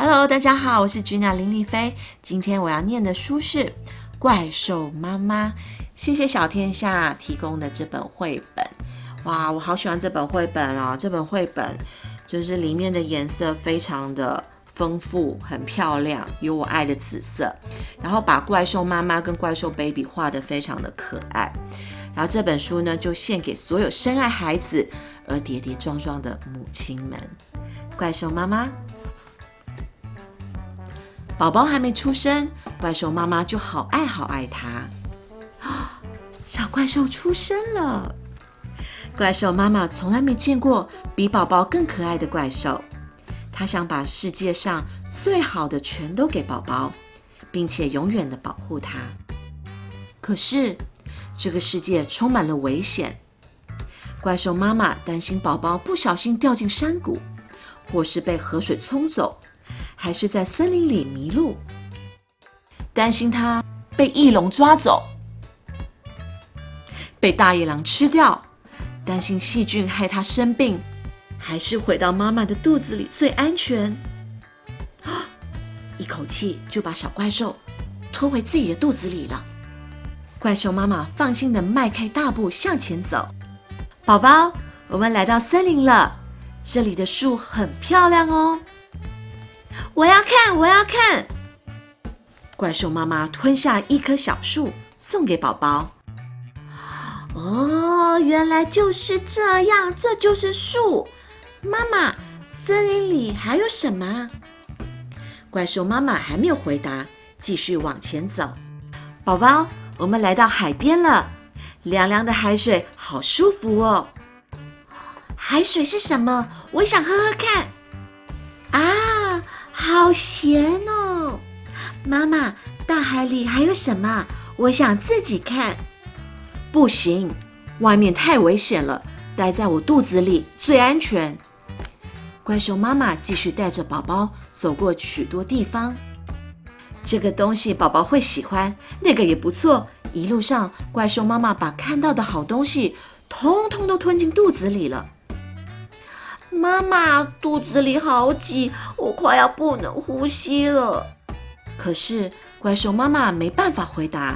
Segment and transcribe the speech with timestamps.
[0.00, 1.92] Hello，大家好，我是菊鸟林丽菲。
[2.22, 3.64] 今天我要念的书是
[4.16, 5.46] 《怪兽妈妈》，
[5.96, 8.64] 谢谢小天下提供的这本绘本。
[9.24, 10.96] 哇，我好喜欢这本绘本啊！
[10.96, 11.76] 这本绘本
[12.28, 14.40] 就是里面的颜色非常的
[14.72, 17.52] 丰富，很漂亮，有我爱的紫色。
[18.00, 21.52] 然后把怪兽妈妈跟怪兽 baby 画得非常的可爱。
[22.14, 24.88] 然后这本书呢，就献给所有深爱孩子
[25.26, 27.18] 而跌跌撞撞的母亲们。
[27.96, 28.68] 怪兽妈妈，
[31.38, 34.68] 宝宝还没出生，怪兽妈妈就好爱好爱他。
[35.62, 36.00] 啊，
[36.44, 38.12] 小怪兽出生了。
[39.16, 42.82] 怪兽妈妈从来没见过比宝宝更可爱的怪兽，
[43.52, 46.90] 她想把世界上最好的全都给宝宝，
[47.52, 48.98] 并且永远的保护他。
[50.20, 50.76] 可是。
[51.40, 53.16] 这个世界充满了危险，
[54.20, 57.16] 怪兽妈妈担心宝宝不小心掉进山谷，
[57.92, 59.38] 或是被河水冲走，
[60.00, 61.56] 还是在森林里迷路，
[62.94, 63.62] 担心他
[63.96, 65.02] 被翼龙抓走，
[67.18, 68.40] 被大野狼吃掉，
[69.04, 70.78] 担心细菌害他生病，
[71.36, 73.92] 还是回到妈妈的肚子里最安全。
[75.98, 77.56] 一口气就把小怪兽
[78.12, 79.44] 拖回自己的肚子里了。
[80.38, 83.26] 怪兽妈妈放心的迈开大步向前走。
[84.04, 84.52] 宝宝，
[84.86, 86.16] 我们来到森林了，
[86.64, 88.56] 这里的树很漂亮哦。
[89.98, 91.26] 我要看，我要看。
[92.56, 95.90] 怪兽妈妈吞下一棵小树，送给宝宝。
[97.34, 101.08] 哦，原来就是这样，这就是树。
[101.62, 102.14] 妈妈，
[102.46, 104.28] 森林里还有什么？
[105.50, 107.04] 怪兽妈妈还没有回答，
[107.40, 108.48] 继续往前走。
[109.24, 109.66] 宝宝。
[109.96, 111.28] 我们来到海边了，
[111.82, 114.06] 凉凉的海水好舒服哦。
[115.34, 116.48] 海水是什么？
[116.70, 117.66] 我想喝喝看。
[118.70, 118.80] 啊，
[119.88, 121.40] 好咸哦！
[122.04, 122.54] 妈妈，
[122.86, 124.26] 大海里还有什么？
[124.54, 125.74] 我想自己看。
[126.70, 127.30] 不行，
[127.80, 129.02] 外面太危险了，
[129.34, 131.34] 待在我肚子里最安全。
[132.44, 135.96] 怪兽妈妈继续带着宝宝走过许多地方。
[137.02, 139.86] 这个东西宝宝会喜欢，那个也不错。
[140.12, 142.94] 一路上，怪兽妈妈把看到的好东西
[143.26, 145.08] 通通都吞进肚子里了。
[146.58, 151.06] 妈妈肚子里好挤，我快要不能呼吸了。
[151.76, 154.34] 可是怪兽妈妈没办法回答，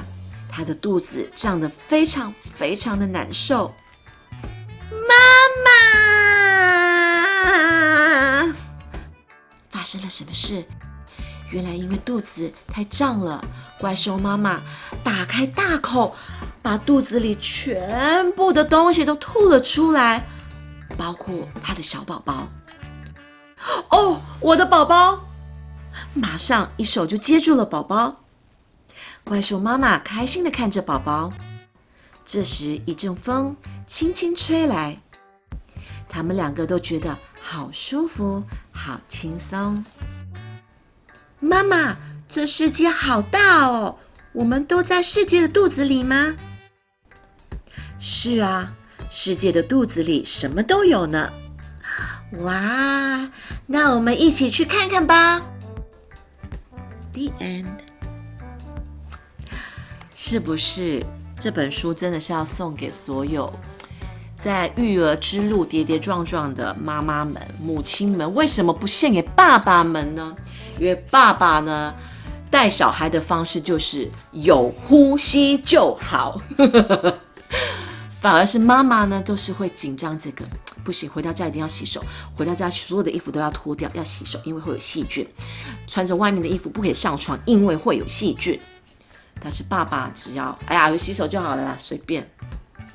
[0.49, 3.75] 她的肚子胀得非常非常的难受。
[4.91, 5.15] 妈
[8.47, 8.53] 妈，
[9.69, 10.65] 发生了什么事？
[11.51, 13.45] 原来因为肚子太胀了，
[13.79, 14.63] 怪兽妈妈
[15.03, 16.15] 打开大口，
[16.63, 20.25] 把肚子里全部的东西都吐了出来，
[21.03, 22.49] 包括他的小宝宝。
[23.91, 25.25] 哦，我的宝宝！
[26.15, 28.21] 马上一手就接住了宝宝。
[29.25, 31.29] 怪兽妈妈开心的看着宝宝。
[32.25, 34.97] 这时一阵风轻轻吹来，
[36.09, 38.41] 他们两个都觉得好舒服，
[38.71, 39.85] 好轻松。
[41.41, 41.97] 妈妈，
[42.29, 43.97] 这世界好大哦！
[44.31, 46.37] 我们都在世界的肚子里吗？
[47.99, 48.73] 是啊，
[49.15, 51.31] 世界的肚子里什么都有呢。
[52.39, 53.31] 哇，
[53.67, 55.39] 那我们一起去看看吧。
[57.13, 57.67] The end。
[60.17, 61.05] 是不是
[61.39, 63.53] 这本书真的是要送给所有
[64.35, 68.35] 在育儿之路跌跌撞撞的妈妈们、母亲们？
[68.35, 70.35] 为什么不献给爸爸们呢？
[70.79, 71.95] 因为爸爸呢，
[72.51, 76.41] 带小孩的方式就是有呼吸就好，
[78.23, 80.45] 反而是妈妈呢，都是会紧张这个
[80.85, 82.01] 不行，回到家一定要洗手，
[82.37, 85.27] 回到家所有的衣服都要脱掉，要洗手，因为会有细菌。
[85.89, 88.57] 穿着外面的衣服不可以上床，因为会有细菌。
[89.43, 92.25] 但是爸爸只要哎呀有洗手就好了啦，随便，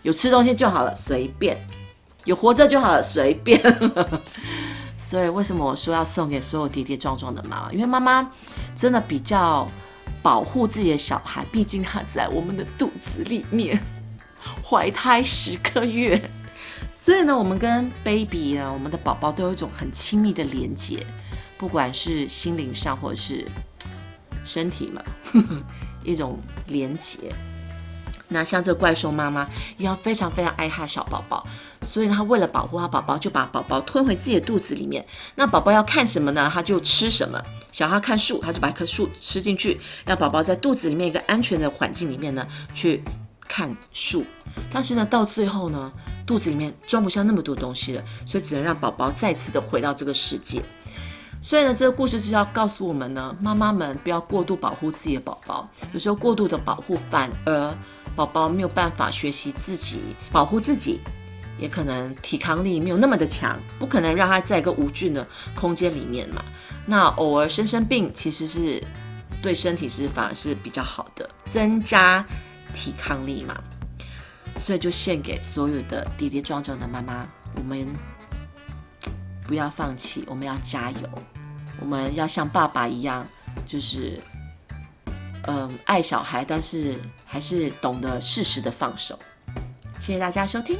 [0.01, 1.57] 有吃东西就好了，随便，
[2.23, 3.61] 有活着就好了，随便。
[4.95, 7.73] 所以为什么我说要送给所有跌跌撞撞的妈妈？
[7.73, 8.31] 因为妈妈
[8.77, 9.67] 真的比较
[10.23, 13.77] 保护自己的小孩，毕竟他在我们的肚子里面，
[14.69, 16.19] 怀胎十个月。
[16.93, 21.05] 所以呢，我们跟 baby 呢，我们的宝宝都有一种很亲密的连接，
[21.57, 23.45] 不管是心灵上或者是
[24.43, 25.01] 身体嘛，
[26.03, 27.17] 一种连接。
[28.29, 29.47] 那像这个怪兽妈妈
[29.77, 31.47] 一样，非常非常爱她小宝宝，
[31.81, 35.05] 所以她为了保护她宝宝，就把宝宝吞回自己的肚子里面。
[35.35, 36.51] 那宝宝要看什么呢？
[36.53, 37.41] 他就吃什么。
[37.71, 43.01] 小孩看树，他就把一棵树吃进去，让宝宝在肚子里面一个安全的环境里面呢去
[43.57, 44.23] 看树。
[44.71, 45.91] 但是呢，到最后呢，
[46.27, 50.61] 肚子里面装不下那么多东西了，所以只能让宝宝再次的回到这个世界。
[51.41, 57.75] 所以呢，这个故事是要告诉我们呢，妈妈们不要过度保护自己的宝宝，有时候过度的保护反而
[58.15, 60.01] 宝宝没有办法学习自己
[60.31, 60.99] 保护自己，
[61.59, 65.25] 也可能抵抗力没有那么的强，不可能让他在一个无菌的
[65.55, 66.43] 空间里面嘛。
[66.85, 68.83] 那偶尔生生病，其实是
[69.41, 72.23] 对身体是反而是比较好的，增加
[72.77, 73.57] 抵抗力嘛。
[74.55, 77.25] 所以就献给所有的跌跌撞撞的妈妈，
[77.55, 77.87] 我们
[79.43, 81.09] 不要放弃，我们要加油，
[81.79, 83.25] 我们要像爸爸一样，
[83.67, 84.19] 就是
[85.43, 89.17] 嗯爱小孩，但是还是懂得适时的放手。
[90.01, 90.77] 谢谢大家收听。